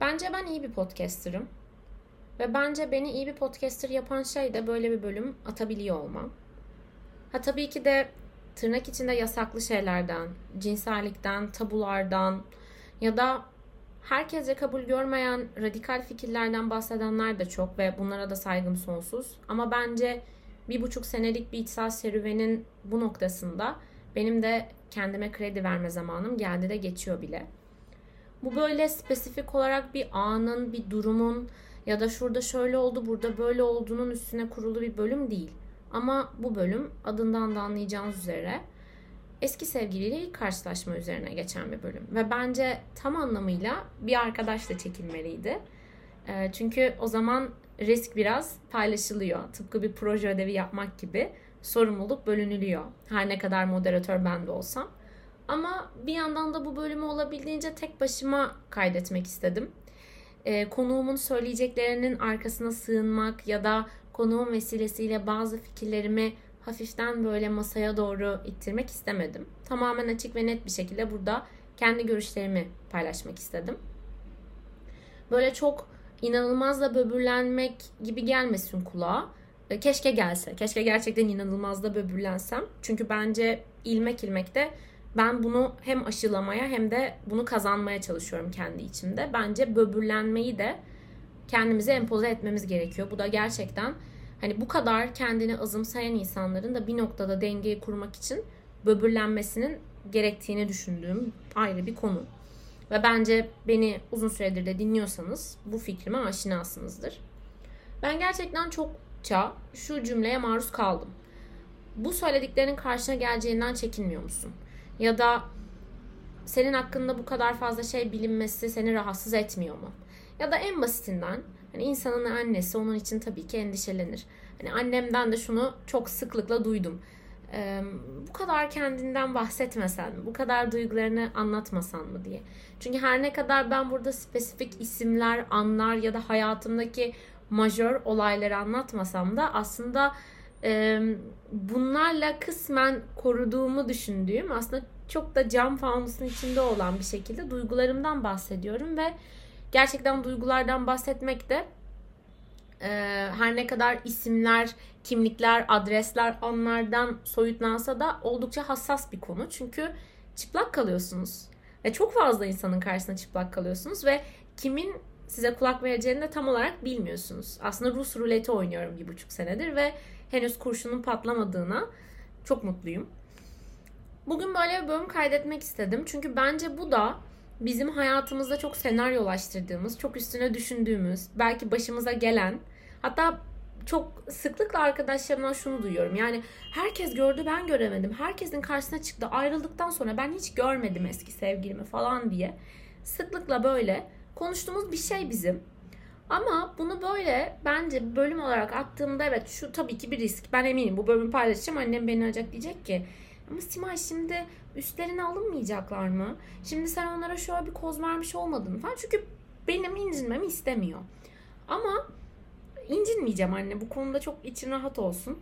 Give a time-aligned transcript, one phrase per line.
[0.00, 1.48] Bence ben iyi bir podcaster'ım.
[2.38, 6.30] Ve bence beni iyi bir podcaster yapan şey de böyle bir bölüm atabiliyor olmam.
[7.32, 8.08] Ha tabii ki de
[8.56, 10.28] tırnak içinde yasaklı şeylerden,
[10.58, 12.42] cinsellikten, tabulardan
[13.00, 13.44] ya da
[14.02, 19.38] herkese kabul görmeyen radikal fikirlerden bahsedenler de çok ve bunlara da saygım sonsuz.
[19.48, 20.22] Ama bence
[20.68, 23.76] bir buçuk senelik bir içsel serüvenin bu noktasında
[24.16, 27.46] benim de kendime kredi verme zamanım geldi de geçiyor bile.
[28.42, 31.48] Bu böyle spesifik olarak bir anın, bir durumun
[31.86, 35.50] ya da şurada şöyle oldu, burada böyle olduğunun üstüne kurulu bir bölüm değil.
[35.92, 38.60] Ama bu bölüm adından da anlayacağınız üzere
[39.42, 42.06] eski sevgiliyle ilk karşılaşma üzerine geçen bir bölüm.
[42.10, 45.58] Ve bence tam anlamıyla bir arkadaşla çekilmeliydi.
[46.28, 47.48] Ee, çünkü o zaman
[47.80, 49.52] risk biraz paylaşılıyor.
[49.52, 51.32] Tıpkı bir proje ödevi yapmak gibi
[51.62, 52.84] sorumluluk bölünülüyor.
[53.08, 54.88] Her ne kadar moderatör ben de olsam.
[55.48, 59.70] Ama bir yandan da bu bölümü olabildiğince tek başıma kaydetmek istedim.
[60.44, 68.40] Ee, konuğumun söyleyeceklerinin arkasına sığınmak ya da konuğum vesilesiyle bazı fikirlerimi hafiften böyle masaya doğru
[68.46, 69.46] ittirmek istemedim.
[69.64, 73.78] Tamamen açık ve net bir şekilde burada kendi görüşlerimi paylaşmak istedim.
[75.30, 75.88] Böyle çok
[76.22, 79.28] inanılmaz da böbürlenmek gibi gelmesin kulağa.
[79.70, 80.56] E, keşke gelse.
[80.56, 82.64] Keşke gerçekten inanılmaz da böbürlensem.
[82.82, 84.70] Çünkü bence ilmek ilmek de
[85.16, 89.30] ben bunu hem aşılamaya hem de bunu kazanmaya çalışıyorum kendi içimde.
[89.32, 90.76] Bence böbürlenmeyi de
[91.48, 93.10] kendimize empoze etmemiz gerekiyor.
[93.10, 93.94] Bu da gerçekten
[94.40, 98.44] hani bu kadar kendini azımsayan insanların da bir noktada dengeyi kurmak için
[98.86, 99.78] böbürlenmesinin
[100.10, 102.22] gerektiğini düşündüğüm ayrı bir konu.
[102.90, 107.20] Ve bence beni uzun süredir de dinliyorsanız bu fikrime aşinasınızdır.
[108.02, 111.08] Ben gerçekten çokça şu cümleye maruz kaldım.
[111.96, 114.52] Bu söylediklerinin karşına geleceğinden çekinmiyor musun?
[114.98, 115.42] Ya da
[116.46, 119.90] senin hakkında bu kadar fazla şey bilinmesi seni rahatsız etmiyor mu?
[120.38, 121.40] Ya da en basitinden
[121.72, 124.26] hani insanın annesi onun için tabii ki endişelenir.
[124.60, 127.00] Hani annemden de şunu çok sıklıkla duydum.
[127.52, 127.82] Ee,
[128.28, 130.26] bu kadar kendinden bahsetmesen mi?
[130.26, 132.42] Bu kadar duygularını anlatmasan mı diye.
[132.80, 137.12] Çünkü her ne kadar ben burada spesifik isimler, anlar ya da hayatımdaki
[137.50, 140.14] majör olayları anlatmasam da aslında
[141.52, 148.96] bunlarla kısmen koruduğumu düşündüğüm aslında çok da cam fanusun içinde olan bir şekilde duygularımdan bahsediyorum
[148.96, 149.14] ve
[149.72, 151.64] gerçekten duygulardan bahsetmek de
[153.38, 154.70] her ne kadar isimler,
[155.04, 159.50] kimlikler, adresler anlardan soyutlansa da oldukça hassas bir konu.
[159.50, 159.92] Çünkü
[160.36, 161.48] çıplak kalıyorsunuz.
[161.84, 164.20] Ve çok fazla insanın karşısında çıplak kalıyorsunuz ve
[164.56, 167.58] kimin size kulak vereceğini de tam olarak bilmiyorsunuz.
[167.62, 169.92] Aslında Rus ruleti oynuyorum bir buçuk senedir ve
[170.30, 171.84] henüz kurşunun patlamadığına
[172.44, 173.06] çok mutluyum.
[174.26, 176.02] Bugün böyle bir bölüm kaydetmek istedim.
[176.06, 177.18] Çünkü bence bu da
[177.60, 182.58] bizim hayatımızda çok senaryolaştırdığımız, çok üstüne düşündüğümüz, belki başımıza gelen,
[183.02, 183.40] hatta
[183.86, 186.16] çok sıklıkla arkadaşlarımdan şunu duyuyorum.
[186.16, 188.12] Yani herkes gördü ben göremedim.
[188.12, 189.26] Herkesin karşısına çıktı.
[189.26, 192.54] Ayrıldıktan sonra ben hiç görmedim eski sevgilimi falan diye.
[193.04, 195.62] Sıklıkla böyle konuştuğumuz bir şey bizim.
[196.30, 200.52] Ama bunu böyle bence bölüm olarak attığımda evet şu tabii ki bir risk.
[200.52, 201.78] Ben eminim bu bölümü paylaşacağım.
[201.78, 203.06] Annem beni arayacak diyecek ki
[203.50, 206.36] ama Simay şimdi üstlerine alınmayacaklar mı?
[206.64, 208.94] Şimdi sen onlara şöyle bir koz vermiş olmadın falan.
[208.98, 209.24] Çünkü
[209.68, 211.00] benim incinmemi istemiyor.
[211.68, 212.06] Ama
[212.88, 213.80] incinmeyeceğim anne.
[213.80, 215.38] Bu konuda çok için rahat olsun.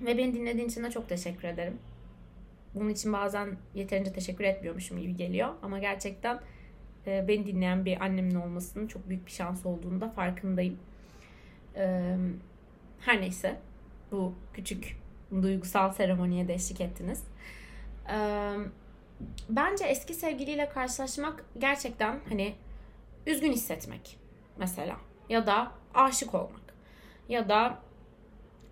[0.00, 1.78] Ve beni dinlediğin için de çok teşekkür ederim.
[2.74, 5.48] Bunun için bazen yeterince teşekkür etmiyormuşum gibi geliyor.
[5.62, 6.40] Ama gerçekten
[7.06, 10.78] e, beni dinleyen bir annemin olmasının çok büyük bir şans olduğunu da farkındayım.
[11.76, 12.16] E,
[13.00, 13.60] her neyse
[14.12, 14.96] bu küçük
[15.42, 17.24] duygusal seremoniye de eşlik ettiniz.
[18.12, 18.16] E,
[19.48, 22.54] bence eski sevgiliyle karşılaşmak gerçekten hani
[23.26, 24.18] üzgün hissetmek
[24.58, 24.96] mesela
[25.28, 26.74] ya da aşık olmak
[27.28, 27.78] ya da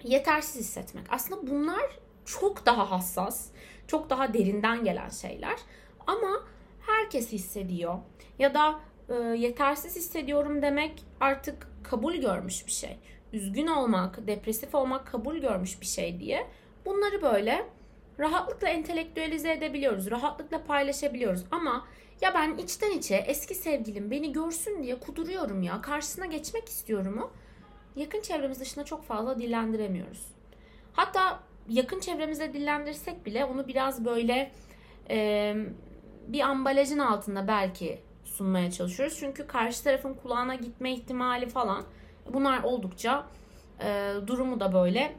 [0.05, 1.05] yetersiz hissetmek.
[1.11, 3.49] Aslında bunlar çok daha hassas,
[3.87, 5.57] çok daha derinden gelen şeyler.
[6.07, 6.43] Ama
[6.89, 7.95] herkes hissediyor.
[8.39, 12.99] Ya da e, yetersiz hissediyorum demek artık kabul görmüş bir şey.
[13.33, 16.47] Üzgün olmak, depresif olmak kabul görmüş bir şey diye
[16.87, 17.67] bunları böyle
[18.19, 20.11] rahatlıkla entelektüelize edebiliyoruz.
[20.11, 21.45] Rahatlıkla paylaşabiliyoruz.
[21.51, 21.87] Ama
[22.21, 25.81] ya ben içten içe eski sevgilim beni görsün diye kuduruyorum ya.
[25.81, 27.31] Karşısına geçmek istiyorum o.
[28.01, 30.27] Yakın çevremiz dışında çok fazla dillendiremiyoruz.
[30.93, 34.53] Hatta yakın çevremizde dillendirsek bile onu biraz böyle
[35.11, 35.55] e,
[36.29, 39.17] bir ambalajın altında belki sunmaya çalışıyoruz.
[39.21, 41.85] Çünkü karşı tarafın kulağına gitme ihtimali falan
[42.33, 43.27] bunlar oldukça
[43.83, 45.15] e, durumu da böyle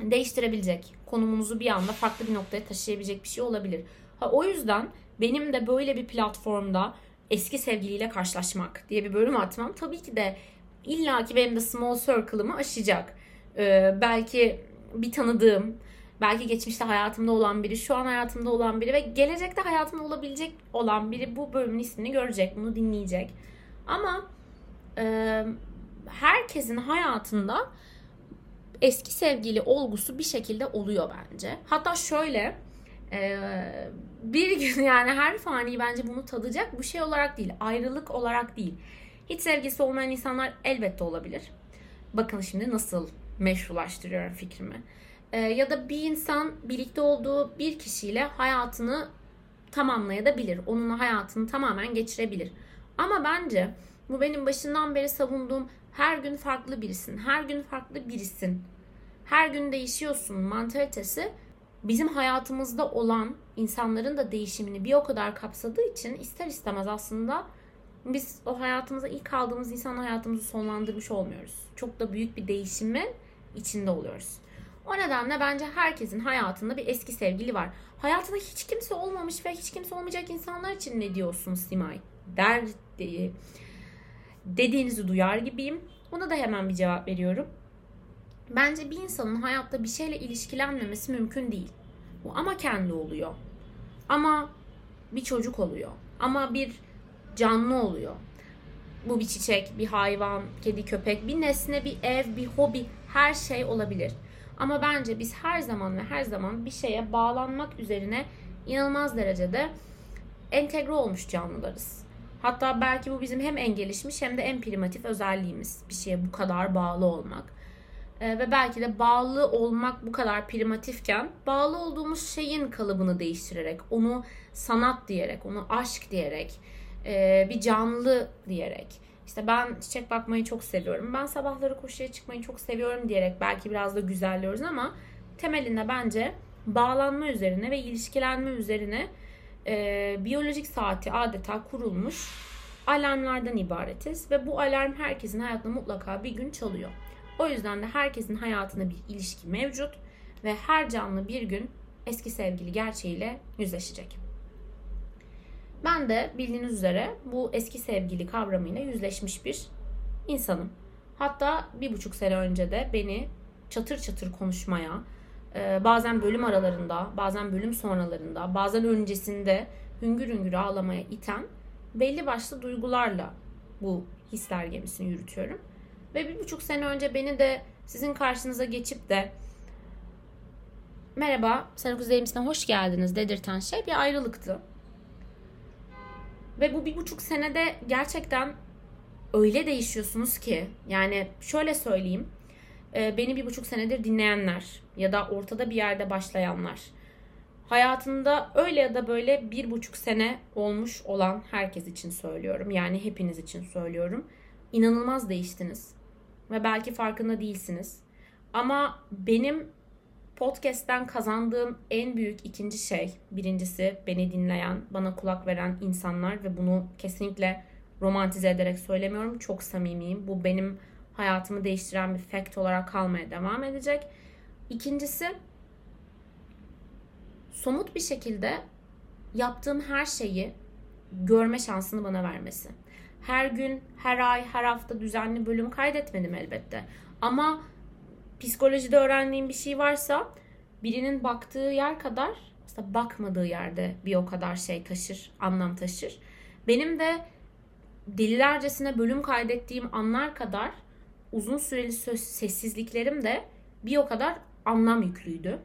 [0.00, 0.94] değiştirebilecek.
[1.06, 3.84] Konumunuzu bir anda farklı bir noktaya taşıyabilecek bir şey olabilir.
[4.20, 4.88] Ha, o yüzden
[5.20, 6.94] benim de böyle bir platformda
[7.30, 10.36] eski sevgiliyle karşılaşmak diye bir bölüm atmam tabii ki de
[10.84, 13.16] illa ki benim de small circle'ımı aşacak.
[13.56, 14.60] Ee, belki
[14.94, 15.76] bir tanıdığım,
[16.20, 21.12] belki geçmişte hayatımda olan biri, şu an hayatımda olan biri ve gelecekte hayatımda olabilecek olan
[21.12, 23.30] biri bu bölümün ismini görecek, bunu dinleyecek.
[23.86, 24.26] Ama
[24.98, 25.44] e,
[26.06, 27.68] herkesin hayatında
[28.82, 31.56] eski sevgili olgusu bir şekilde oluyor bence.
[31.66, 32.56] Hatta şöyle
[33.12, 33.38] e,
[34.22, 38.74] bir gün yani her fani bence bunu tadacak bu şey olarak değil, ayrılık olarak değil.
[39.30, 41.42] Hiç sevgisi olmayan insanlar elbette olabilir.
[42.14, 43.08] Bakın şimdi nasıl
[43.38, 44.82] meşrulaştırıyorum fikrimi.
[45.34, 49.08] E, ya da bir insan birlikte olduğu bir kişiyle hayatını
[49.70, 50.60] tamamlayabilir.
[50.66, 52.52] Onunla hayatını tamamen geçirebilir.
[52.98, 53.74] Ama bence
[54.08, 58.62] bu benim başından beri savunduğum her gün farklı birisin, her gün farklı birisin,
[59.24, 61.32] her gün değişiyorsun mantalitesi
[61.84, 67.46] bizim hayatımızda olan insanların da değişimini bir o kadar kapsadığı için ister istemez aslında
[68.04, 71.68] biz o hayatımıza ilk aldığımız insan hayatımızı sonlandırmış olmuyoruz.
[71.76, 73.08] Çok da büyük bir değişimin
[73.56, 74.43] içinde oluyoruz.
[74.86, 77.70] O nedenle bence herkesin hayatında bir eski sevgili var.
[77.98, 82.00] Hayatında hiç kimse olmamış ve hiç kimse olmayacak insanlar için ne diyorsun Simay?
[82.36, 82.64] Der
[82.98, 83.30] diye
[84.44, 85.80] dediğinizi duyar gibiyim.
[86.12, 87.46] Buna da hemen bir cevap veriyorum.
[88.50, 91.72] Bence bir insanın hayatta bir şeyle ilişkilenmemesi mümkün değil.
[92.24, 93.34] Bu ama kendi oluyor.
[94.08, 94.50] Ama
[95.12, 95.90] bir çocuk oluyor.
[96.20, 96.72] Ama bir
[97.36, 98.14] canlı oluyor.
[99.08, 103.64] Bu bir çiçek, bir hayvan, kedi, köpek, bir nesne, bir ev, bir hobi, her şey
[103.64, 104.12] olabilir.
[104.58, 108.24] Ama bence biz her zaman ve her zaman bir şeye bağlanmak üzerine
[108.66, 109.68] inanılmaz derecede
[110.52, 112.04] entegre olmuş canlılarız.
[112.42, 115.82] Hatta belki bu bizim hem en gelişmiş hem de en primitif özelliğimiz.
[115.88, 117.44] Bir şeye bu kadar bağlı olmak.
[118.20, 124.24] Ee, ve belki de bağlı olmak bu kadar primitifken bağlı olduğumuz şeyin kalıbını değiştirerek, onu
[124.52, 126.60] sanat diyerek, onu aşk diyerek,
[127.06, 132.60] e, bir canlı diyerek, işte ben çiçek bakmayı çok seviyorum, ben sabahları koşuya çıkmayı çok
[132.60, 134.94] seviyorum diyerek belki biraz da güzelliyoruz ama
[135.38, 136.34] temelinde bence
[136.66, 139.06] bağlanma üzerine ve ilişkilenme üzerine
[139.66, 142.30] e, biyolojik saati adeta kurulmuş
[142.86, 146.90] alarmlardan ibaretiz ve bu alarm herkesin hayatında mutlaka bir gün çalıyor.
[147.38, 149.90] O yüzden de herkesin hayatında bir ilişki mevcut
[150.44, 151.70] ve her canlı bir gün
[152.06, 154.23] eski sevgili gerçeğiyle yüzleşecek.
[155.84, 159.66] Ben de bildiğiniz üzere bu eski sevgili kavramıyla yüzleşmiş bir
[160.28, 160.72] insanım.
[161.18, 163.28] Hatta bir buçuk sene önce de beni
[163.70, 164.92] çatır çatır konuşmaya,
[165.54, 169.66] e, bazen bölüm aralarında, bazen bölüm sonralarında, bazen öncesinde
[170.02, 171.46] hüngür hüngür ağlamaya iten
[171.94, 173.34] belli başlı duygularla
[173.80, 175.58] bu hisler gemisini yürütüyorum.
[176.14, 179.32] Ve bir buçuk sene önce beni de sizin karşınıza geçip de
[181.16, 184.60] merhaba sen Kuzeyimsine hoş geldiniz dedirten şey bir ayrılıktı.
[186.60, 188.52] Ve bu bir buçuk senede gerçekten
[189.32, 192.28] öyle değişiyorsunuz ki yani şöyle söyleyeyim
[192.94, 194.64] e, beni bir buçuk senedir dinleyenler
[194.96, 196.80] ya da ortada bir yerde başlayanlar
[197.68, 203.38] hayatında öyle ya da böyle bir buçuk sene olmuş olan herkes için söylüyorum yani hepiniz
[203.38, 204.26] için söylüyorum.
[204.72, 205.94] İnanılmaz değiştiniz
[206.50, 208.00] ve belki farkında değilsiniz.
[208.52, 209.68] Ama benim
[210.36, 216.86] podcast'ten kazandığım en büyük ikinci şey, birincisi beni dinleyen, bana kulak veren insanlar ve bunu
[216.98, 217.64] kesinlikle
[218.00, 219.38] romantize ederek söylemiyorum.
[219.38, 220.28] Çok samimiyim.
[220.28, 220.78] Bu benim
[221.12, 224.06] hayatımı değiştiren bir fact olarak kalmaya devam edecek.
[224.70, 225.26] İkincisi
[227.52, 228.58] somut bir şekilde
[229.34, 230.52] yaptığım her şeyi
[231.12, 232.68] görme şansını bana vermesi.
[233.22, 236.84] Her gün, her ay, her hafta düzenli bölüm kaydetmedim elbette.
[237.20, 237.60] Ama
[238.44, 240.28] psikolojide öğrendiğim bir şey varsa
[240.82, 242.30] birinin baktığı yer kadar
[242.66, 246.18] aslında bakmadığı yerde bir o kadar şey taşır, anlam taşır.
[246.68, 247.18] Benim de
[248.06, 250.70] delilercesine bölüm kaydettiğim anlar kadar
[251.32, 253.44] uzun süreli söz, sessizliklerim de
[253.82, 255.58] bir o kadar anlam yüklüydü.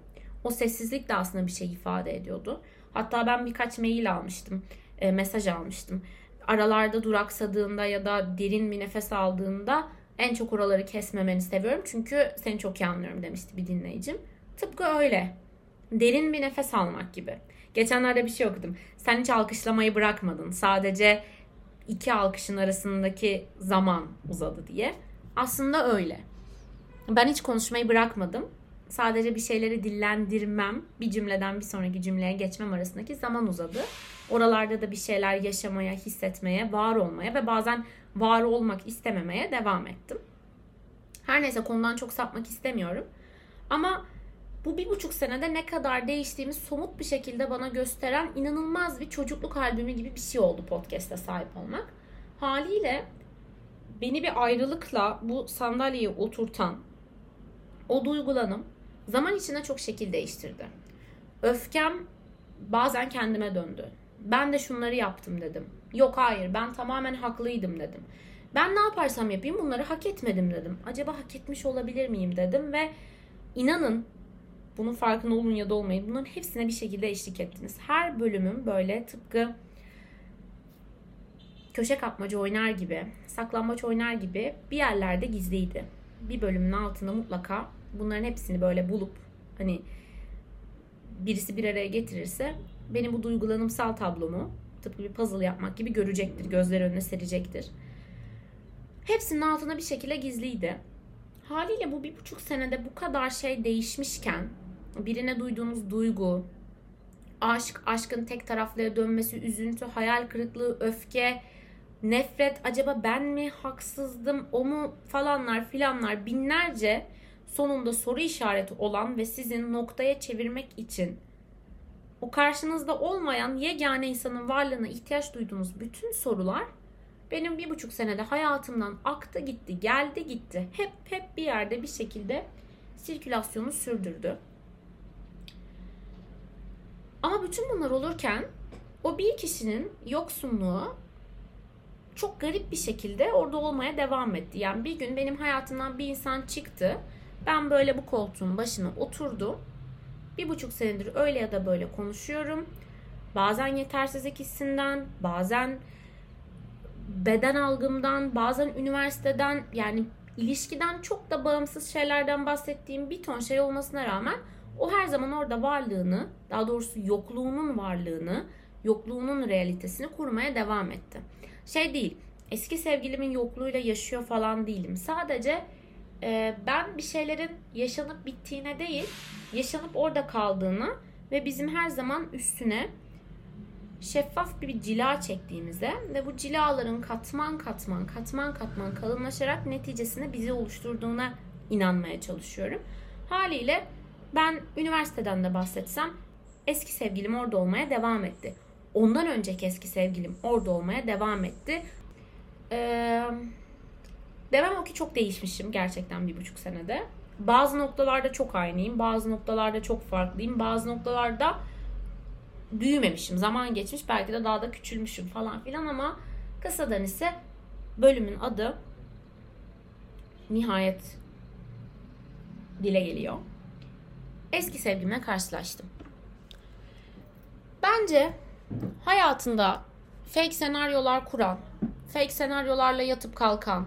[0.44, 2.62] O sessizlik de aslında bir şey ifade ediyordu.
[2.94, 4.64] Hatta ben birkaç mail almıştım,
[5.00, 6.02] e, mesaj almıştım.
[6.48, 9.88] Aralarda duraksadığında ya da derin bir nefes aldığında
[10.20, 11.82] en çok oraları kesmemeni seviyorum.
[11.86, 14.18] Çünkü seni çok iyi anlıyorum demişti bir dinleyicim.
[14.58, 15.36] Tıpkı öyle.
[15.92, 17.38] Derin bir nefes almak gibi.
[17.74, 18.78] Geçenlerde bir şey okudum.
[18.98, 20.52] Sen hiç alkışlamayı bırakmadın.
[20.52, 21.24] Sadece
[21.88, 24.94] iki alkışın arasındaki zaman uzadı diye.
[25.36, 26.20] Aslında öyle.
[27.10, 28.48] Ben hiç konuşmayı bırakmadım.
[28.90, 33.80] Sadece bir şeyleri dillendirmem, bir cümleden bir sonraki cümleye geçmem arasındaki zaman uzadı.
[34.30, 37.86] Oralarda da bir şeyler yaşamaya, hissetmeye, var olmaya ve bazen
[38.16, 40.18] var olmak istememeye devam ettim.
[41.26, 43.06] Her neyse konudan çok sapmak istemiyorum.
[43.70, 44.06] Ama
[44.66, 49.58] bu bir buçuk senede ne kadar değiştiğimi somut bir şekilde bana gösteren inanılmaz bir çocukluk
[49.58, 51.94] albümü gibi bir şey oldu podcast'e sahip olmak.
[52.40, 53.06] Haliyle
[54.02, 56.78] beni bir ayrılıkla bu sandalyeye oturtan
[57.90, 58.66] o duygulanım
[59.08, 60.68] zaman içinde çok şekil değiştirdi.
[61.42, 61.94] Öfkem
[62.60, 63.90] bazen kendime döndü.
[64.20, 65.70] Ben de şunları yaptım dedim.
[65.94, 68.02] Yok hayır ben tamamen haklıydım dedim.
[68.56, 70.78] Ben ne yaparsam yapayım bunları hak etmedim dedim.
[70.86, 72.90] Acaba hak etmiş olabilir miyim dedim ve
[73.56, 74.06] inanın
[74.78, 76.08] bunun farkında olun ya da olmayın.
[76.10, 77.78] Bunların hepsine bir şekilde eşlik ettiniz.
[77.88, 79.56] Her bölümüm böyle tıpkı
[81.74, 85.86] köşe kapmaca oynar gibi, saklambaç oynar gibi bir yerlerde gizliydi.
[86.22, 89.12] Bir bölümün altında mutlaka bunların hepsini böyle bulup
[89.58, 89.82] hani
[91.20, 92.56] birisi bir araya getirirse
[92.94, 96.46] benim bu duygulanımsal tablomu tıpkı bir puzzle yapmak gibi görecektir.
[96.46, 97.72] Gözler önüne serecektir.
[99.06, 100.78] Hepsinin altında bir şekilde gizliydi.
[101.44, 104.50] Haliyle bu bir buçuk senede bu kadar şey değişmişken
[104.98, 106.46] birine duyduğunuz duygu,
[107.42, 111.42] aşk, aşkın tek taraflıya dönmesi, üzüntü, hayal kırıklığı, öfke,
[112.04, 117.06] nefret, acaba ben mi haksızdım, o mu falanlar filanlar binlerce
[117.48, 121.20] sonunda soru işareti olan ve sizin noktaya çevirmek için
[122.22, 126.64] o karşınızda olmayan yegane insanın varlığına ihtiyaç duyduğunuz bütün sorular
[127.32, 130.68] benim bir buçuk senede hayatımdan aktı gitti, geldi gitti.
[130.72, 132.46] Hep hep bir yerde bir şekilde
[132.98, 134.38] sirkülasyonu sürdürdü.
[137.24, 138.46] Ama bütün bunlar olurken
[139.04, 140.96] o bir kişinin yoksunluğu
[142.16, 144.60] çok garip bir şekilde orada olmaya devam etti.
[144.60, 146.98] Yani bir gün benim hayatımdan bir insan çıktı.
[147.46, 149.60] Ben böyle bu koltuğun başına oturdum.
[150.40, 152.66] Bir buçuk senedir öyle ya da böyle konuşuyorum.
[153.36, 155.80] Bazen yetersizlik hissinden, bazen
[157.08, 160.04] beden algımdan, bazen üniversiteden yani
[160.38, 164.36] ilişkiden çok da bağımsız şeylerden bahsettiğim bir ton şey olmasına rağmen
[164.78, 168.46] o her zaman orada varlığını, daha doğrusu yokluğunun varlığını,
[168.84, 171.22] yokluğunun realitesini kurmaya devam etti.
[171.66, 172.18] Şey değil,
[172.52, 174.98] eski sevgilimin yokluğuyla yaşıyor falan değilim.
[174.98, 175.64] Sadece
[176.24, 179.06] e, ben bir şeylerin yaşanıp bittiğine değil,
[179.54, 180.90] yaşanıp orada kaldığını
[181.32, 182.90] ve bizim her zaman üstüne
[184.02, 191.34] şeffaf bir cila çektiğimizde ve bu cilaların katman katman katman katman kalınlaşarak neticesinde bizi oluşturduğuna
[191.70, 192.82] inanmaya çalışıyorum.
[193.30, 193.86] Haliyle
[194.36, 196.10] ben üniversiteden de bahsetsem
[196.68, 198.56] eski sevgilim orada olmaya devam etti.
[198.94, 201.82] Ondan önceki eski sevgilim orada olmaya devam etti.
[202.72, 203.24] Ee,
[204.52, 207.04] demem o ki çok değişmişim gerçekten bir buçuk senede.
[207.40, 211.60] Bazı noktalarda çok aynıyım, bazı noktalarda çok farklıyım, bazı noktalarda
[212.72, 213.38] büyümemişim.
[213.38, 216.20] Zaman geçmiş belki de daha da küçülmüşüm falan filan ama
[216.62, 217.34] kısadan ise
[217.98, 218.78] bölümün adı
[220.50, 221.18] nihayet
[222.84, 223.36] dile geliyor.
[224.54, 225.90] Eski sevgilimle karşılaştım.
[227.84, 228.34] Bence
[229.06, 229.82] hayatında
[230.32, 231.58] fake senaryolar kuran,
[232.14, 233.86] fake senaryolarla yatıp kalkan,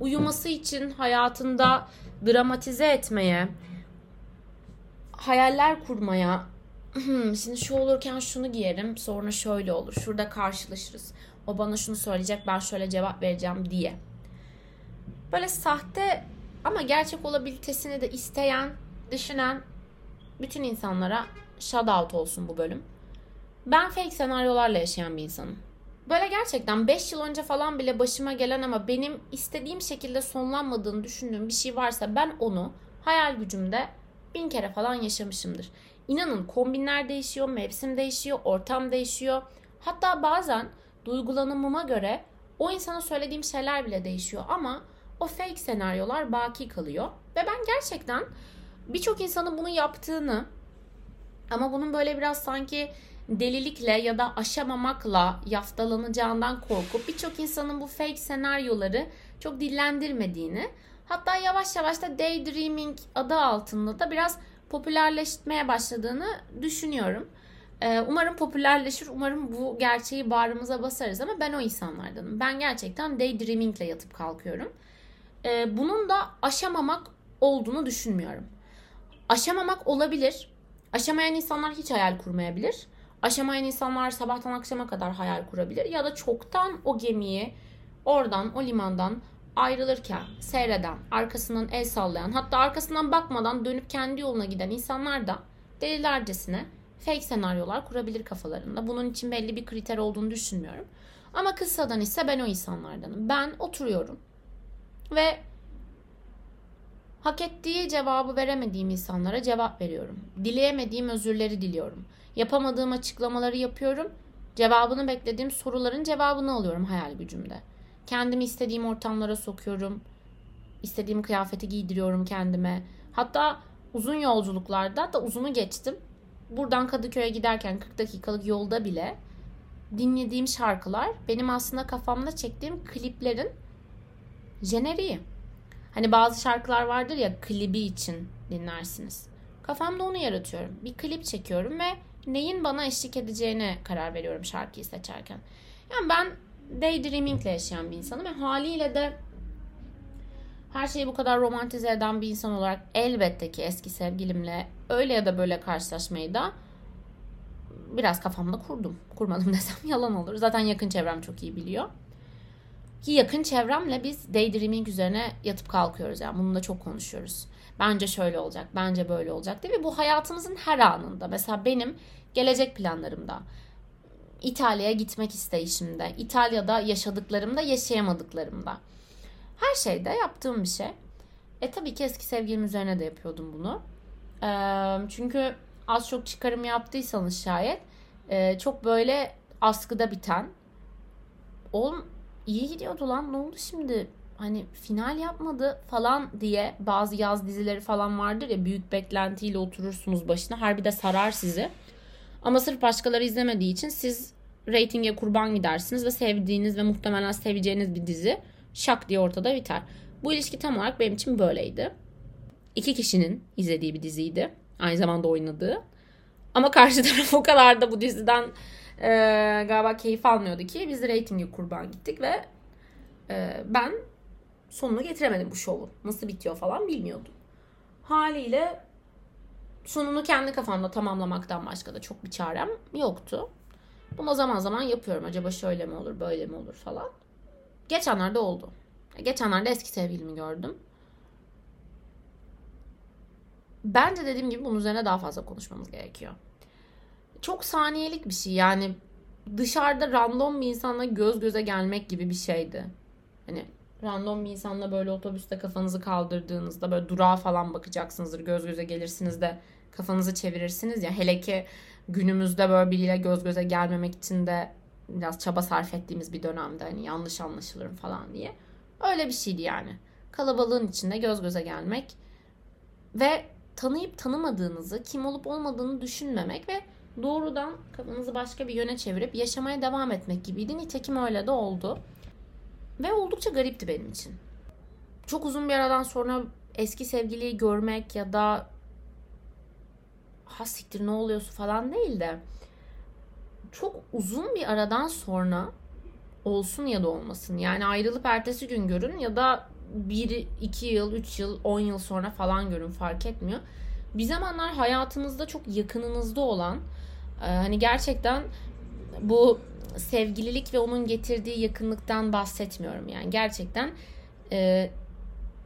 [0.00, 1.88] uyuması için hayatında
[2.26, 3.48] dramatize etmeye,
[5.12, 6.46] hayaller kurmaya,
[7.42, 9.92] şimdi şu olurken şunu giyerim sonra şöyle olur.
[9.92, 11.12] Şurada karşılaşırız.
[11.46, 13.94] O bana şunu söyleyecek ben şöyle cevap vereceğim diye.
[15.32, 16.24] Böyle sahte
[16.64, 18.70] ama gerçek olabilitesini de isteyen,
[19.12, 19.62] düşünen
[20.40, 21.26] bütün insanlara
[21.60, 22.82] shout out olsun bu bölüm.
[23.66, 25.58] Ben fake senaryolarla yaşayan bir insanım.
[26.08, 31.48] Böyle gerçekten 5 yıl önce falan bile başıma gelen ama benim istediğim şekilde sonlanmadığını düşündüğüm
[31.48, 33.88] bir şey varsa ben onu hayal gücümde
[34.34, 35.70] bin kere falan yaşamışımdır.
[36.08, 39.42] İnanın kombinler değişiyor, mevsim değişiyor, ortam değişiyor.
[39.80, 40.68] Hatta bazen
[41.04, 42.24] duygulanımıma göre
[42.58, 44.82] o insana söylediğim şeyler bile değişiyor ama
[45.20, 47.08] o fake senaryolar baki kalıyor.
[47.36, 48.24] Ve ben gerçekten
[48.88, 50.44] birçok insanın bunu yaptığını
[51.50, 52.90] ama bunun böyle biraz sanki
[53.28, 59.06] delilikle ya da aşamamakla yaftalanacağından korkup birçok insanın bu fake senaryoları
[59.40, 60.70] çok dillendirmediğini
[61.08, 64.38] hatta yavaş yavaş da daydreaming adı altında da biraz
[64.70, 66.26] popülerleşmeye başladığını
[66.62, 67.28] düşünüyorum.
[67.80, 69.06] Ee, umarım popülerleşir.
[69.06, 72.40] Umarım bu gerçeği bağrımıza basarız ama ben o insanlardanım.
[72.40, 74.72] Ben gerçekten daydreaming ile yatıp kalkıyorum.
[75.44, 77.06] Ee, bunun da aşamamak
[77.40, 78.46] olduğunu düşünmüyorum.
[79.28, 80.50] Aşamamak olabilir.
[80.92, 82.86] Aşamayan insanlar hiç hayal kurmayabilir.
[83.24, 85.84] Aşamayan insanlar sabahtan akşama kadar hayal kurabilir.
[85.84, 87.54] Ya da çoktan o gemiyi
[88.04, 89.22] oradan, o limandan
[89.56, 95.38] ayrılırken seyreden, arkasından el sallayan, hatta arkasından bakmadan dönüp kendi yoluna giden insanlar da
[95.80, 96.64] delilercesine
[96.98, 98.86] fake senaryolar kurabilir kafalarında.
[98.86, 100.84] Bunun için belli bir kriter olduğunu düşünmüyorum.
[101.34, 103.28] Ama kıssadan ise ben o insanlardanım.
[103.28, 104.18] Ben oturuyorum
[105.10, 105.38] ve
[107.20, 110.20] Hak ettiği cevabı veremediğim insanlara cevap veriyorum.
[110.44, 112.04] Dileyemediğim özürleri diliyorum.
[112.36, 114.12] Yapamadığım açıklamaları yapıyorum.
[114.56, 117.60] Cevabını beklediğim soruların cevabını alıyorum hayal gücümde.
[118.06, 120.00] Kendimi istediğim ortamlara sokuyorum.
[120.82, 122.82] İstediğim kıyafeti giydiriyorum kendime.
[123.12, 123.60] Hatta
[123.94, 125.96] uzun yolculuklarda da uzunu geçtim.
[126.50, 129.16] Buradan Kadıköy'e giderken 40 dakikalık yolda bile
[129.98, 133.50] dinlediğim şarkılar benim aslında kafamda çektiğim kliplerin
[134.62, 135.20] jeneriği.
[135.94, 139.26] Hani bazı şarkılar vardır ya klibi için dinlersiniz.
[139.62, 140.76] Kafamda onu yaratıyorum.
[140.84, 141.88] Bir klip çekiyorum ve
[142.26, 145.38] neyin bana eşlik edeceğine karar veriyorum şarkıyı seçerken.
[145.92, 146.26] Yani ben
[146.80, 149.12] daydreaming ile yaşayan bir insanım ve haliyle de
[150.72, 155.26] her şeyi bu kadar romantize eden bir insan olarak elbette ki eski sevgilimle öyle ya
[155.26, 156.52] da böyle karşılaşmayı da
[157.96, 158.98] biraz kafamda kurdum.
[159.16, 160.36] Kurmadım desem yalan olur.
[160.36, 161.88] Zaten yakın çevrem çok iyi biliyor.
[163.02, 166.20] Ki yakın çevremle biz daydreaming üzerine yatıp kalkıyoruz.
[166.20, 167.46] Yani bununla çok konuşuyoruz.
[167.78, 169.72] Bence şöyle olacak, bence böyle olacak diye.
[169.72, 171.28] Ve bu hayatımızın her anında.
[171.28, 171.96] Mesela benim
[172.34, 173.42] gelecek planlarımda,
[174.42, 178.80] İtalya'ya gitmek isteyişimde, İtalya'da yaşadıklarımda, yaşayamadıklarımda.
[179.56, 180.90] Her şeyde yaptığım bir şey.
[181.60, 183.82] E tabii ki eski sevgilim üzerine de yapıyordum bunu.
[184.42, 184.48] E,
[185.08, 185.54] çünkü
[185.88, 187.80] az çok çıkarım yaptıysanız şayet
[188.28, 190.48] e, çok böyle askıda biten
[191.72, 192.06] oğlum
[192.46, 198.18] iyi gidiyordu lan ne oldu şimdi hani final yapmadı falan diye bazı yaz dizileri falan
[198.18, 201.68] vardır ya büyük beklentiyle oturursunuz başına harbi de sarar sizi.
[202.42, 204.34] Ama sırf başkaları izlemediği için siz
[204.68, 208.40] reytinge kurban gidersiniz ve sevdiğiniz ve muhtemelen seveceğiniz bir dizi
[208.74, 209.82] şak diye ortada biter.
[210.24, 211.92] Bu ilişki tam olarak benim için böyleydi.
[212.76, 214.54] İki kişinin izlediği bir diziydi.
[214.78, 215.82] Aynı zamanda oynadığı.
[216.54, 218.44] Ama karşı taraf o kadar da bu diziden
[218.98, 219.08] e,
[219.68, 222.44] galiba keyif almıyordu ki biz reytinge kurban gittik ve
[223.30, 223.92] e, ben
[224.74, 225.88] sonunu getiremedim bu şovu.
[226.04, 227.32] Nasıl bitiyor falan bilmiyordum.
[228.02, 228.80] Haliyle
[229.84, 233.50] sonunu kendi kafamda tamamlamaktan başka da çok bir çarem yoktu.
[234.18, 235.24] Bunu zaman zaman yapıyorum.
[235.24, 237.10] Acaba şöyle mi olur, böyle mi olur falan.
[237.88, 238.70] Geçenlerde oldu.
[239.22, 240.78] Geçenlerde eski sevgilimi gördüm.
[243.84, 246.32] Bence dediğim gibi bunun üzerine daha fazla konuşmamız gerekiyor.
[247.40, 248.94] Çok saniyelik bir şey yani
[249.56, 252.84] dışarıda random bir insanla göz göze gelmek gibi bir şeydi.
[253.46, 253.64] Hani
[254.02, 258.40] random bir insanla böyle otobüste kafanızı kaldırdığınızda böyle durağa falan bakacaksınızdır.
[258.40, 259.58] Göz göze gelirsiniz de
[259.90, 261.10] kafanızı çevirirsiniz ya.
[261.10, 261.66] Hele ki
[262.08, 264.72] günümüzde böyle biriyle göz göze gelmemek için de
[265.08, 268.52] biraz çaba sarf ettiğimiz bir dönemde hani yanlış anlaşılırım falan diye.
[269.10, 269.96] Öyle bir şeydi yani.
[270.32, 272.16] Kalabalığın içinde göz göze gelmek
[273.14, 273.44] ve
[273.76, 276.80] tanıyıp tanımadığınızı, kim olup olmadığını düşünmemek ve
[277.22, 280.78] doğrudan kafanızı başka bir yöne çevirip yaşamaya devam etmek gibiydi.
[280.78, 281.98] Nitekim öyle de oldu.
[283.00, 284.34] Ve oldukça garipti benim için.
[285.26, 286.42] Çok uzun bir aradan sonra
[286.74, 288.66] eski sevgiliyi görmek ya da
[290.44, 292.38] ha siktir ne oluyorsun falan değil de
[293.72, 295.68] çok uzun bir aradan sonra
[296.44, 297.58] olsun ya da olmasın.
[297.58, 302.30] Yani ayrılıp ertesi gün görün ya da 1, 2 yıl, 3 yıl, 10 yıl sonra
[302.30, 303.60] falan görün fark etmiyor.
[304.14, 306.78] Bir zamanlar hayatınızda çok yakınınızda olan
[307.40, 308.42] hani gerçekten
[309.20, 309.58] bu
[309.96, 313.08] sevgililik ve onun getirdiği yakınlıktan bahsetmiyorum.
[313.08, 313.90] Yani gerçekten
[314.52, 314.90] e,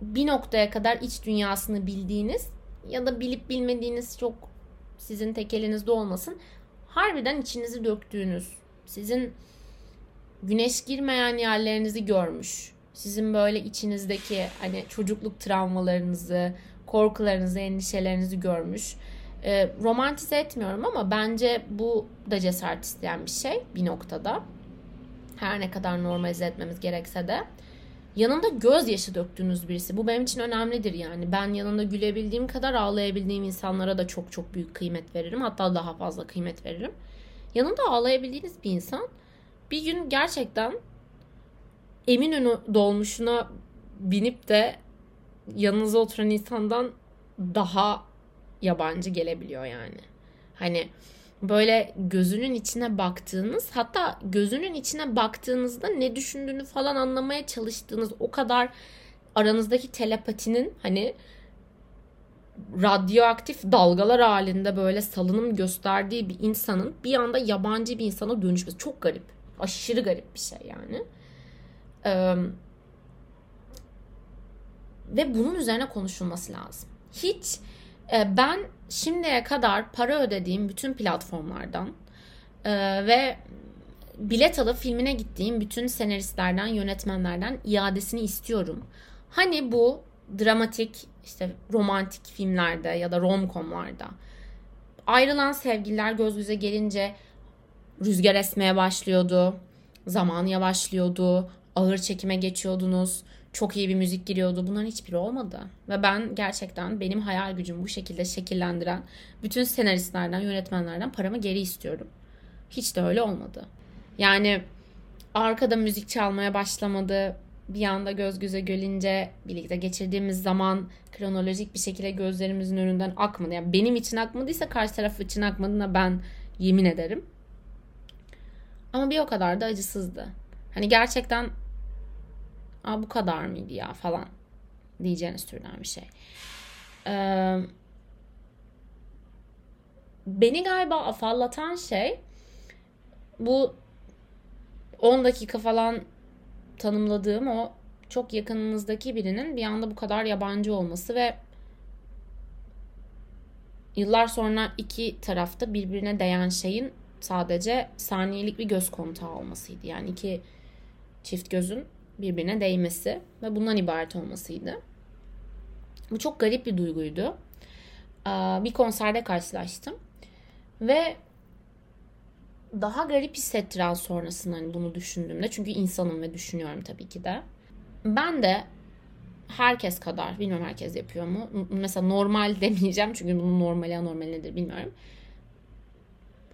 [0.02, 2.48] bir noktaya kadar iç dünyasını bildiğiniz
[2.88, 4.34] ya da bilip bilmediğiniz çok
[4.98, 6.38] sizin tek elinizde olmasın.
[6.86, 8.48] Harbiden içinizi döktüğünüz,
[8.86, 9.32] sizin
[10.42, 12.72] güneş girmeyen yerlerinizi görmüş.
[12.94, 16.54] Sizin böyle içinizdeki hani çocukluk travmalarınızı,
[16.86, 18.96] korkularınızı, endişelerinizi görmüş.
[19.44, 24.42] E, romantize etmiyorum ama bence bu da cesaret isteyen bir şey bir noktada.
[25.36, 27.44] Her ne kadar normalize etmemiz gerekse de.
[28.16, 29.96] Yanında gözyaşı döktüğünüz birisi.
[29.96, 31.32] Bu benim için önemlidir yani.
[31.32, 35.40] Ben yanında gülebildiğim kadar ağlayabildiğim insanlara da çok çok büyük kıymet veririm.
[35.40, 36.92] Hatta daha fazla kıymet veririm.
[37.54, 39.08] Yanında ağlayabildiğiniz bir insan
[39.70, 40.72] bir gün gerçekten
[42.08, 43.48] Eminönü dolmuşuna
[44.00, 44.76] binip de
[45.56, 46.90] yanınıza oturan insandan
[47.38, 48.02] daha
[48.62, 49.98] yabancı gelebiliyor yani.
[50.54, 50.88] Hani
[51.42, 58.68] böyle gözünün içine baktığınız hatta gözünün içine baktığınızda ne düşündüğünü falan anlamaya çalıştığınız o kadar
[59.34, 61.14] aranızdaki telepatinin hani
[62.82, 69.02] radyoaktif dalgalar halinde böyle salınım gösterdiği bir insanın bir anda yabancı bir insana dönüşmesi çok
[69.02, 69.22] garip.
[69.60, 71.04] Aşırı garip bir şey yani.
[72.04, 72.34] Ee,
[75.16, 76.88] ve bunun üzerine konuşulması lazım.
[77.12, 77.58] Hiç
[78.12, 81.92] ben şimdiye kadar para ödediğim bütün platformlardan
[82.64, 82.72] e,
[83.06, 83.36] ve
[84.18, 88.84] bilet alıp filmine gittiğim bütün senaristlerden, yönetmenlerden iadesini istiyorum.
[89.30, 90.00] Hani bu
[90.38, 94.08] dramatik işte romantik filmlerde ya da romcomlarda
[95.06, 97.14] ayrılan sevgililer göz göze gelince
[98.04, 99.56] rüzgar esmeye başlıyordu.
[100.06, 101.50] Zaman yavaşlıyordu.
[101.76, 103.22] Ağır çekime geçiyordunuz.
[103.52, 104.66] Çok iyi bir müzik giriyordu.
[104.66, 105.60] Bunların hiçbiri olmadı.
[105.88, 109.02] Ve ben gerçekten benim hayal gücümü bu şekilde şekillendiren
[109.42, 112.08] bütün senaristlerden, yönetmenlerden paramı geri istiyorum.
[112.70, 113.66] Hiç de öyle olmadı.
[114.18, 114.62] Yani
[115.34, 117.36] arkada müzik çalmaya başlamadı.
[117.68, 123.54] Bir anda göz göze gelince birlikte geçirdiğimiz zaman kronolojik bir şekilde gözlerimizin önünden akmadı.
[123.54, 126.20] Yani benim için akmadıysa karşı taraf için akmadığına ben
[126.58, 127.24] yemin ederim.
[128.92, 130.28] Ama bir o kadar da acısızdı.
[130.74, 131.46] Hani gerçekten
[132.84, 134.26] Aa, bu kadar mıydı ya falan
[135.02, 136.04] diyeceğiniz türden bir şey.
[137.06, 137.58] Ee,
[140.26, 142.20] beni galiba afallatan şey
[143.38, 143.74] bu
[144.98, 146.00] 10 dakika falan
[146.78, 147.72] tanımladığım o
[148.08, 151.36] çok yakınınızdaki birinin bir anda bu kadar yabancı olması ve
[153.96, 159.86] yıllar sonra iki tarafta birbirine değen şeyin sadece saniyelik bir göz kontağı olmasıydı.
[159.86, 160.40] Yani iki
[161.24, 161.84] çift gözün
[162.18, 164.80] birbirine değmesi ve bundan ibaret olmasıydı.
[166.10, 167.36] Bu çok garip bir duyguydu.
[168.64, 169.94] Bir konserde karşılaştım
[170.80, 171.16] ve
[172.80, 177.42] daha garip hissettiren sonrasında hani bunu düşündüğümde çünkü insanım ve düşünüyorum tabii ki de.
[178.04, 178.64] Ben de
[179.48, 181.50] herkes kadar bilmiyorum herkes yapıyor mu?
[181.70, 184.92] Mesela normal demeyeceğim çünkü bunun normali anormal nedir bilmiyorum.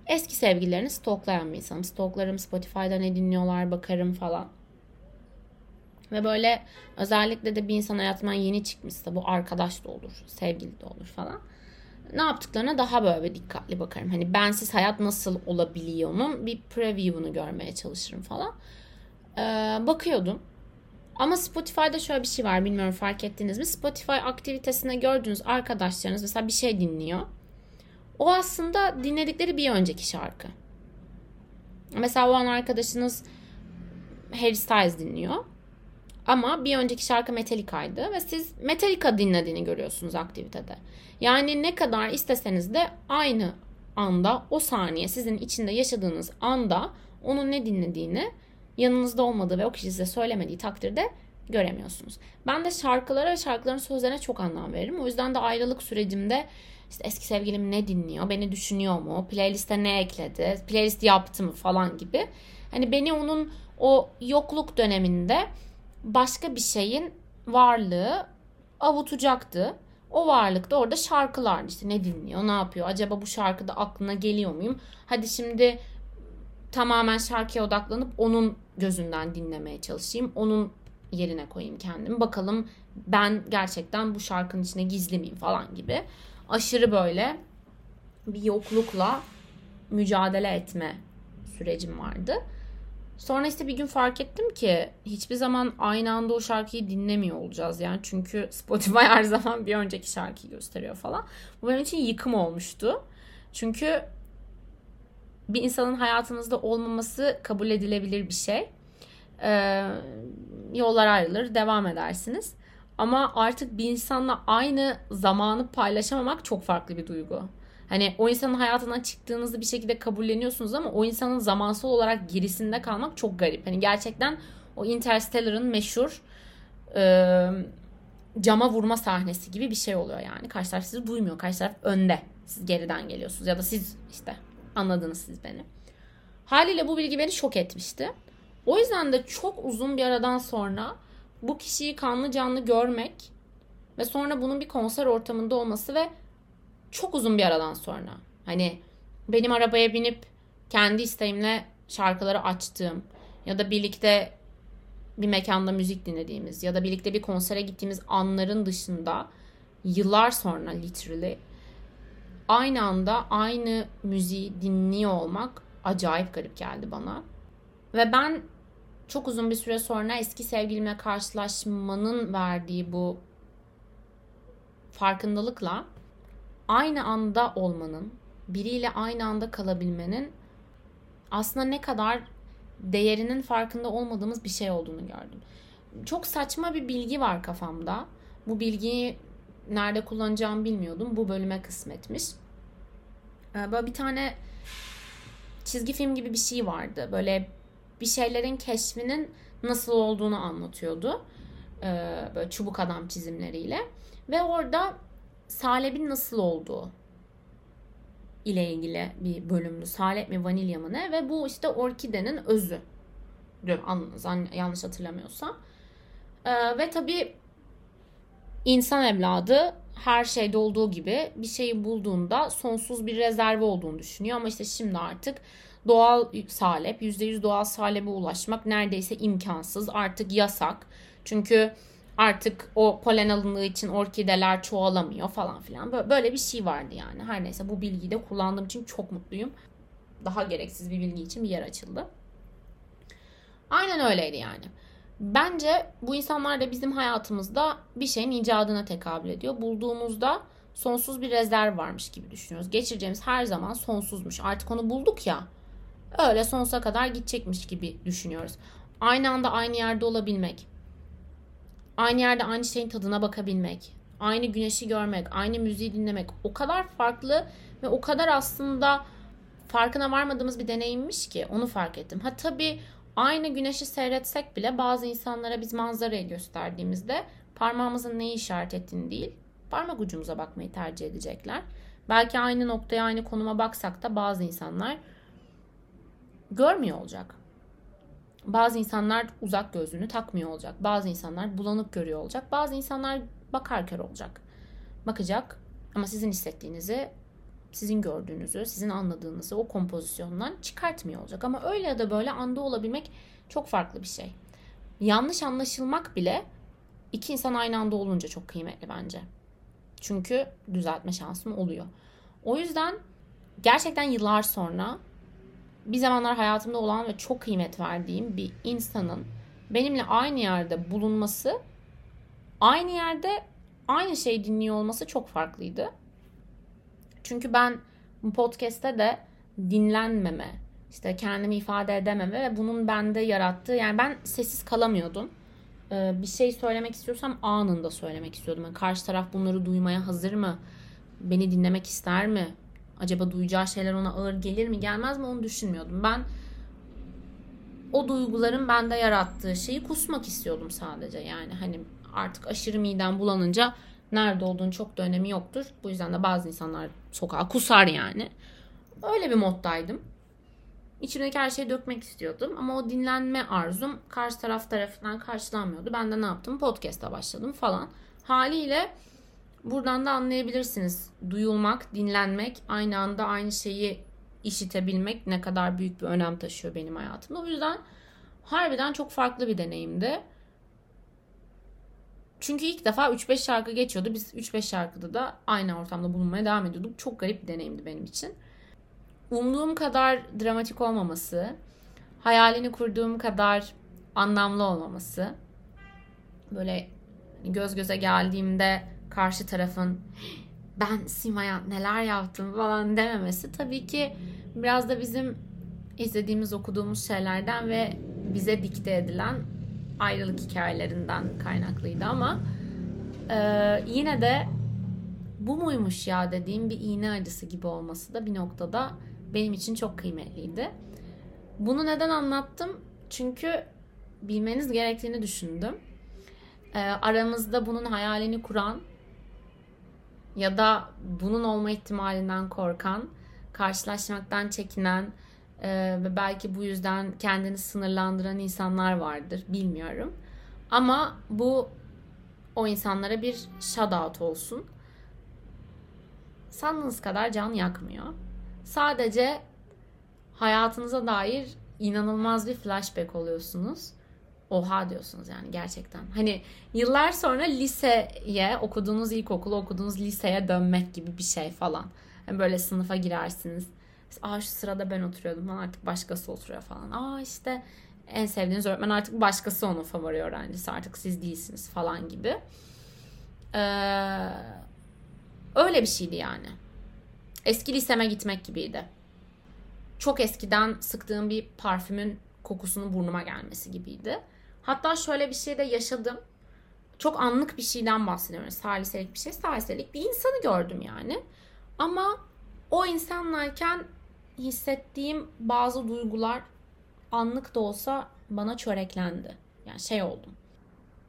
[0.06, 1.84] Eski sevgililerini stoklayan bir insanım.
[1.84, 4.48] Stoklarım Spotify'da ne dinliyorlar bakarım falan.
[6.12, 6.62] Ve böyle
[6.96, 11.40] özellikle de bir insan hayatından yeni çıkmışsa bu arkadaş da olur, sevgili de olur falan.
[12.12, 14.10] Ne yaptıklarına daha böyle dikkatli bakarım.
[14.10, 18.54] Hani bensiz hayat nasıl olabiliyor'nun bir preview'unu görmeye çalışırım falan.
[19.38, 19.40] Ee,
[19.86, 20.42] bakıyordum.
[21.16, 23.66] Ama Spotify'da şöyle bir şey var bilmiyorum fark ettiniz mi?
[23.66, 27.20] Spotify aktivitesinde gördüğünüz arkadaşlarınız mesela bir şey dinliyor.
[28.18, 30.48] O aslında dinledikleri bir önceki şarkı.
[31.98, 33.24] Mesela o an arkadaşınız
[34.32, 35.44] Harry Styles dinliyor.
[36.26, 40.76] Ama bir önceki şarkı Metallica'ydı ve siz Metallica dinlediğini görüyorsunuz aktivitede.
[41.20, 43.52] Yani ne kadar isteseniz de aynı
[43.96, 46.90] anda o saniye sizin içinde yaşadığınız anda
[47.22, 48.32] onun ne dinlediğini
[48.76, 51.10] yanınızda olmadığı ve o kişi size söylemediği takdirde
[51.48, 52.18] göremiyorsunuz.
[52.46, 55.00] Ben de şarkılara ve şarkıların sözlerine çok anlam veririm.
[55.00, 56.46] O yüzden de ayrılık sürecimde
[56.90, 61.98] işte eski sevgilim ne dinliyor, beni düşünüyor mu, playliste ne ekledi, playlist yaptı mı falan
[61.98, 62.26] gibi.
[62.70, 65.46] Hani beni onun o yokluk döneminde
[66.04, 67.14] başka bir şeyin
[67.46, 68.26] varlığı
[68.80, 69.76] avutacaktı.
[70.10, 74.54] O varlık da orada şarkılardı işte ne dinliyor, ne yapıyor, acaba bu şarkıda aklına geliyor
[74.54, 74.80] muyum?
[75.06, 75.78] Hadi şimdi
[76.72, 80.32] tamamen şarkıya odaklanıp onun gözünden dinlemeye çalışayım.
[80.34, 80.72] Onun
[81.12, 82.20] yerine koyayım kendimi.
[82.20, 82.68] Bakalım
[83.06, 86.02] ben gerçekten bu şarkının içine gizli miyim falan gibi.
[86.48, 87.36] Aşırı böyle
[88.26, 89.20] bir yoklukla
[89.90, 90.96] mücadele etme
[91.58, 92.34] sürecim vardı.
[93.18, 97.80] Sonra işte bir gün fark ettim ki hiçbir zaman aynı anda o şarkıyı dinlemiyor olacağız
[97.80, 98.00] yani.
[98.02, 101.26] Çünkü Spotify her zaman bir önceki şarkıyı gösteriyor falan.
[101.62, 103.02] Bu benim için yıkım olmuştu.
[103.52, 104.02] Çünkü
[105.48, 108.68] bir insanın hayatınızda olmaması kabul edilebilir bir şey.
[109.42, 109.84] Ee,
[110.72, 112.54] yollar ayrılır, devam edersiniz.
[112.98, 117.42] Ama artık bir insanla aynı zamanı paylaşamamak çok farklı bir duygu.
[117.94, 123.16] Hani o insanın hayatından çıktığınızı bir şekilde kabulleniyorsunuz ama o insanın zamansal olarak gerisinde kalmak
[123.16, 123.66] çok garip.
[123.66, 124.38] Hani gerçekten
[124.76, 126.22] o Interstellar'ın meşhur
[126.96, 127.02] e,
[128.40, 130.48] cama vurma sahnesi gibi bir şey oluyor yani.
[130.48, 131.38] Karşı taraf sizi duymuyor.
[131.38, 132.18] Karşı taraf önde.
[132.46, 134.36] Siz geriden geliyorsunuz ya da siz işte
[134.74, 135.64] anladınız siz beni.
[136.46, 138.12] Haliyle bu bilgi beni şok etmişti.
[138.66, 140.96] O yüzden de çok uzun bir aradan sonra
[141.42, 143.32] bu kişiyi kanlı canlı görmek
[143.98, 146.08] ve sonra bunun bir konser ortamında olması ve
[146.94, 148.10] çok uzun bir aradan sonra
[148.44, 148.78] hani
[149.28, 150.26] benim arabaya binip
[150.70, 153.02] kendi isteğimle şarkıları açtığım
[153.46, 154.32] ya da birlikte
[155.18, 159.28] bir mekanda müzik dinlediğimiz ya da birlikte bir konsere gittiğimiz anların dışında
[159.84, 161.38] yıllar sonra literally
[162.48, 167.22] aynı anda aynı müziği dinliyor olmak acayip garip geldi bana.
[167.94, 168.42] Ve ben
[169.08, 173.16] çok uzun bir süre sonra eski sevgilimle karşılaşmanın verdiği bu
[174.92, 175.84] farkındalıkla
[176.68, 178.12] aynı anda olmanın,
[178.48, 180.32] biriyle aynı anda kalabilmenin
[181.30, 182.22] aslında ne kadar
[182.80, 185.40] değerinin farkında olmadığımız bir şey olduğunu gördüm.
[186.06, 188.06] Çok saçma bir bilgi var kafamda.
[188.46, 189.18] Bu bilgiyi
[189.70, 191.08] nerede kullanacağımı bilmiyordum.
[191.12, 192.24] Bu bölüme kısmetmiş.
[193.54, 194.34] Ee, böyle bir tane
[195.64, 197.08] çizgi film gibi bir şey vardı.
[197.12, 197.50] Böyle
[198.00, 199.30] bir şeylerin keşfinin
[199.62, 201.24] nasıl olduğunu anlatıyordu.
[201.82, 201.88] e,
[202.34, 203.78] böyle çubuk adam çizimleriyle
[204.28, 204.94] ve orada
[205.48, 206.90] salebin nasıl olduğu
[208.44, 209.86] ile ilgili bir bölümdü.
[209.86, 212.80] Salep mi vanilya mı ne ve bu işte orkidenin özü.
[214.54, 215.56] Yanlış hatırlamıyorsam.
[216.44, 217.34] Ee, ve tabii
[218.64, 224.36] insan evladı her şeyde olduğu gibi bir şeyi bulduğunda sonsuz bir rezerve olduğunu düşünüyor.
[224.36, 225.38] Ama işte şimdi artık
[225.88, 229.88] doğal salep, %100 doğal salebe ulaşmak neredeyse imkansız.
[229.88, 230.86] Artık yasak.
[231.24, 231.74] Çünkü
[232.16, 235.92] artık o polen alındığı için orkideler çoğalamıyor falan filan.
[235.92, 237.22] Böyle bir şey vardı yani.
[237.22, 239.52] Her neyse bu bilgiyi de kullandığım için çok mutluyum.
[240.24, 242.06] Daha gereksiz bir bilgi için bir yer açıldı.
[243.70, 244.64] Aynen öyleydi yani.
[245.20, 249.60] Bence bu insanlar da bizim hayatımızda bir şeyin icadına tekabül ediyor.
[249.60, 250.42] Bulduğumuzda
[250.74, 252.70] sonsuz bir rezerv varmış gibi düşünüyoruz.
[252.70, 254.40] Geçireceğimiz her zaman sonsuzmuş.
[254.40, 255.44] Artık onu bulduk ya.
[256.28, 258.52] Öyle sonsuza kadar gidecekmiş gibi düşünüyoruz.
[259.00, 260.66] Aynı anda aynı yerde olabilmek.
[261.96, 263.92] Aynı yerde aynı şeyin tadına bakabilmek.
[264.20, 267.46] Aynı güneşi görmek, aynı müziği dinlemek o kadar farklı
[267.82, 269.04] ve o kadar aslında
[269.68, 272.20] farkına varmadığımız bir deneyimmiş ki onu fark ettim.
[272.20, 272.80] Ha tabii
[273.16, 279.32] Aynı güneşi seyretsek bile bazı insanlara biz manzarayı gösterdiğimizde parmağımızın neyi işaret ettiğini değil,
[279.70, 281.62] parmak ucumuza bakmayı tercih edecekler.
[282.08, 284.96] Belki aynı noktaya, aynı konuma baksak da bazı insanlar
[286.50, 287.34] görmüyor olacak.
[288.46, 290.74] Bazı insanlar uzak gözlüğünü takmıyor olacak.
[290.80, 292.52] Bazı insanlar bulanık görüyor olacak.
[292.52, 293.20] Bazı insanlar
[293.52, 294.40] bakar kör olacak.
[295.06, 295.60] Bakacak
[295.94, 297.10] ama sizin hissettiğinizi
[297.72, 301.44] sizin gördüğünüzü, sizin anladığınızı o kompozisyondan çıkartmıyor olacak.
[301.44, 303.10] Ama öyle ya da böyle anda olabilmek
[303.48, 304.34] çok farklı bir şey.
[305.00, 306.44] Yanlış anlaşılmak bile
[307.12, 309.20] iki insan aynı anda olunca çok kıymetli bence.
[310.00, 311.86] Çünkü düzeltme şansım oluyor.
[312.44, 312.94] O yüzden
[313.62, 314.98] gerçekten yıllar sonra
[315.86, 319.24] bir zamanlar hayatımda olan ve çok kıymet verdiğim bir insanın
[319.70, 321.52] benimle aynı yerde bulunması,
[322.60, 323.30] aynı yerde
[323.88, 325.90] aynı şeyi dinliyor olması çok farklıydı.
[327.22, 327.76] Çünkü ben
[328.34, 329.18] podcast'te de
[329.58, 330.50] dinlenmeme,
[330.90, 335.30] işte kendimi ifade edememe ve bunun bende yarattığı yani ben sessiz kalamıyordum.
[335.92, 338.64] Ee, bir şey söylemek istiyorsam anında söylemek istiyordum.
[338.64, 340.58] Yani karşı taraf bunları duymaya hazır mı?
[341.20, 342.54] Beni dinlemek ister mi?
[343.00, 346.02] Acaba duyacağı şeyler ona ağır gelir mi gelmez mi onu düşünmüyordum.
[346.02, 346.24] Ben
[347.92, 351.18] o duyguların bende yarattığı şeyi kusmak istiyordum sadece.
[351.18, 351.80] Yani hani
[352.14, 353.74] artık aşırı midem bulanınca
[354.12, 355.66] nerede olduğunu çok da önemi yoktur.
[355.82, 358.28] Bu yüzden de bazı insanlar sokağa kusar yani.
[359.02, 360.02] Öyle bir moddaydım.
[361.00, 365.90] İçimdeki her şeyi dökmek istiyordum ama o dinlenme arzum karşı taraf tarafından karşılanmıyordu.
[365.92, 366.58] Ben de ne yaptım?
[366.58, 367.88] Podcast'a başladım falan.
[368.24, 368.90] Haliyle
[369.64, 371.10] buradan da anlayabilirsiniz.
[371.30, 374.04] Duyulmak, dinlenmek, aynı anda aynı şeyi
[374.44, 377.40] işitebilmek ne kadar büyük bir önem taşıyor benim hayatımda.
[377.40, 377.78] O yüzden
[378.42, 380.20] harbiden çok farklı bir deneyimdi.
[382.40, 384.14] Çünkü ilk defa 3-5 şarkı geçiyordu.
[384.14, 386.98] Biz 3-5 şarkıda da aynı ortamda bulunmaya devam ediyorduk.
[386.98, 388.34] Çok garip bir deneyimdi benim için.
[389.30, 391.56] Umduğum kadar dramatik olmaması,
[392.20, 393.72] hayalini kurduğum kadar
[394.14, 395.34] anlamlı olmaması,
[396.50, 396.88] böyle
[397.44, 400.00] göz göze geldiğimde karşı tarafın
[400.80, 404.12] ben Sima'ya neler yaptım falan dememesi tabii ki
[404.54, 405.38] biraz da bizim
[405.98, 407.92] izlediğimiz, okuduğumuz şeylerden ve
[408.34, 409.34] bize dikte edilen
[409.98, 412.40] ayrılık hikayelerinden kaynaklıydı ama
[413.30, 413.38] e,
[413.86, 414.46] yine de
[415.38, 418.90] bu muymuş ya dediğim bir iğne acısı gibi olması da bir noktada
[419.34, 420.70] benim için çok kıymetliydi.
[421.58, 422.80] Bunu neden anlattım?
[423.10, 423.64] Çünkü
[424.22, 425.76] bilmeniz gerektiğini düşündüm.
[426.74, 428.80] E, aramızda bunun hayalini kuran
[430.36, 430.88] ya da
[431.20, 433.08] bunun olma ihtimalinden korkan,
[433.52, 435.12] karşılaşmaktan çekinen,
[435.64, 440.12] ee, ve belki bu yüzden kendini sınırlandıran insanlar vardır bilmiyorum.
[440.70, 441.68] Ama bu
[442.56, 444.64] o insanlara bir shout olsun.
[446.50, 448.04] Sandığınız kadar can yakmıyor.
[448.64, 449.42] Sadece
[450.34, 453.92] hayatınıza dair inanılmaz bir flashback oluyorsunuz.
[454.54, 456.00] Oha diyorsunuz yani gerçekten.
[456.14, 456.42] Hani
[456.74, 461.86] yıllar sonra liseye, okuduğunuz ilkokulu, okuduğunuz liseye dönmek gibi bir şey falan.
[462.28, 463.66] Yani böyle sınıfa girersiniz
[464.22, 466.90] Aa şu sırada ben oturuyordum falan artık başkası oturuyor falan.
[466.90, 467.62] Aa işte
[468.08, 472.36] en sevdiğiniz öğretmen artık başkası onun favori öğrencisi artık siz değilsiniz falan gibi.
[473.54, 474.28] Ee,
[475.54, 476.46] öyle bir şeydi yani.
[477.44, 478.84] Eski liseme gitmek gibiydi.
[479.98, 484.20] Çok eskiden sıktığım bir parfümün kokusunun burnuma gelmesi gibiydi.
[484.64, 486.20] Hatta şöyle bir şey de yaşadım.
[486.98, 488.50] Çok anlık bir şeyden bahsediyorum.
[488.50, 489.32] Saliselik bir şey.
[489.32, 491.22] Saliselik bir insanı gördüm yani.
[491.78, 492.16] Ama
[492.70, 493.84] o insanlarken
[494.38, 496.42] hissettiğim bazı duygular
[497.12, 499.36] anlık da olsa bana çöreklendi.
[499.66, 500.32] Yani şey oldum.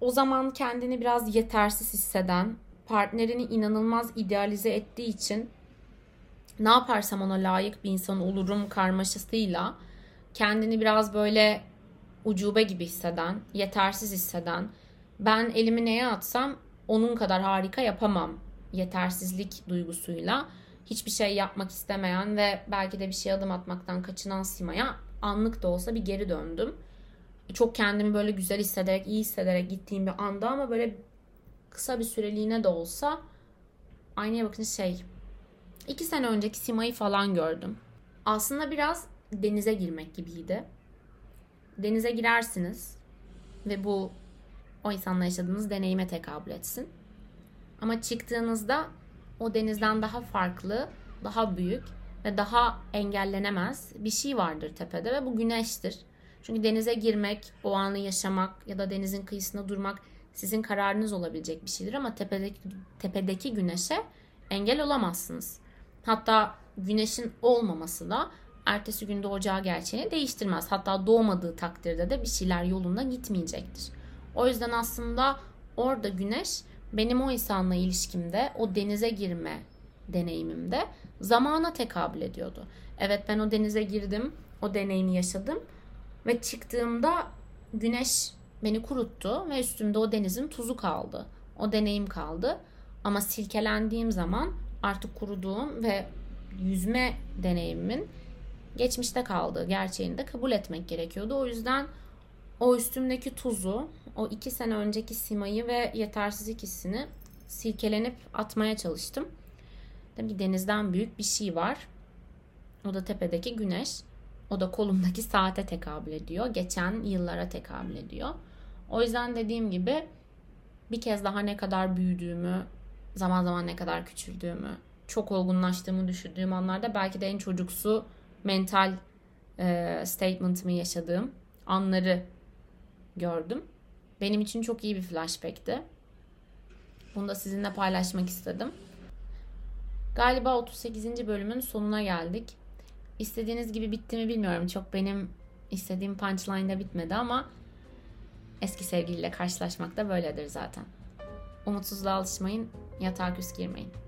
[0.01, 2.55] o zaman kendini biraz yetersiz hisseden,
[2.87, 5.49] partnerini inanılmaz idealize ettiği için
[6.59, 9.75] ne yaparsam ona layık bir insan olurum karmaşasıyla
[10.33, 11.61] kendini biraz böyle
[12.25, 14.69] ucube gibi hisseden, yetersiz hisseden,
[15.19, 16.57] ben elimi neye atsam
[16.87, 18.39] onun kadar harika yapamam
[18.73, 20.49] yetersizlik duygusuyla
[20.85, 25.67] hiçbir şey yapmak istemeyen ve belki de bir şey adım atmaktan kaçınan Sima'ya anlık da
[25.67, 26.75] olsa bir geri döndüm.
[27.53, 30.95] Çok kendimi böyle güzel hissederek, iyi hissederek gittiğim bir anda ama böyle
[31.69, 33.21] kısa bir süreliğine de olsa
[34.15, 35.03] aynaya bakın şey
[35.87, 37.77] iki sene önceki Sima'yı falan gördüm.
[38.25, 40.63] Aslında biraz denize girmek gibiydi.
[41.77, 42.97] Denize girersiniz
[43.65, 44.11] ve bu
[44.83, 46.89] o insanla yaşadığınız deneyime tekabül etsin.
[47.81, 48.87] Ama çıktığınızda
[49.39, 50.89] o denizden daha farklı,
[51.23, 51.83] daha büyük
[52.25, 55.99] ve daha engellenemez bir şey vardır tepede ve bu güneştir.
[56.43, 59.99] Çünkü denize girmek, o anı yaşamak ya da denizin kıyısında durmak
[60.33, 62.59] sizin kararınız olabilecek bir şeydir ama tepedeki,
[62.99, 64.03] tepedeki güneşe
[64.49, 65.59] engel olamazsınız.
[66.05, 68.31] Hatta güneşin olmaması da
[68.65, 70.71] ertesi gün doğacağı gerçeğini değiştirmez.
[70.71, 73.87] Hatta doğmadığı takdirde de bir şeyler yolunda gitmeyecektir.
[74.35, 75.39] O yüzden aslında
[75.77, 76.61] orada güneş
[76.93, 79.59] benim o insanla ilişkimde, o denize girme
[80.07, 80.85] deneyimimde
[81.21, 82.67] zamana tekabül ediyordu.
[82.99, 85.59] Evet ben o denize girdim, o deneyimi yaşadım
[86.25, 87.27] ve çıktığımda
[87.73, 88.31] güneş
[88.63, 91.25] beni kuruttu ve üstümde o denizin tuzu kaldı.
[91.59, 92.57] O deneyim kaldı.
[93.03, 96.05] Ama silkelendiğim zaman artık kuruduğum ve
[96.59, 98.07] yüzme deneyimimin
[98.77, 101.37] geçmişte kaldığı gerçeğini de kabul etmek gerekiyordu.
[101.37, 101.87] O yüzden
[102.59, 107.07] o üstümdeki tuzu, o iki sene önceki simayı ve yetersizlik hissini
[107.47, 109.27] silkelenip atmaya çalıştım.
[110.17, 111.77] Ki denizden büyük bir şey var.
[112.89, 113.89] O da tepedeki güneş.
[114.49, 116.47] O da kolumdaki saate tekabül ediyor.
[116.47, 118.29] Geçen yıllara tekabül ediyor.
[118.89, 120.05] O yüzden dediğim gibi
[120.91, 122.65] bir kez daha ne kadar büyüdüğümü,
[123.15, 128.05] zaman zaman ne kadar küçüldüğümü, çok olgunlaştığımı düşündüğüm anlarda belki de en çocuksu
[128.45, 128.93] mental
[129.59, 131.31] e, statement'ımı yaşadığım
[131.65, 132.25] anları
[133.17, 133.63] gördüm.
[134.21, 135.81] Benim için çok iyi bir flashback'ti.
[137.15, 138.71] Bunu da sizinle paylaşmak istedim.
[140.15, 141.27] Galiba 38.
[141.27, 142.53] bölümün sonuna geldik.
[143.19, 144.67] İstediğiniz gibi bitti mi bilmiyorum.
[144.67, 145.29] Çok benim
[145.71, 147.49] istediğim punchline'da bitmedi ama
[148.61, 150.83] eski sevgiliyle karşılaşmak da böyledir zaten.
[151.65, 154.04] Umutsuzluğa alışmayın, yatağa küs girmeyin.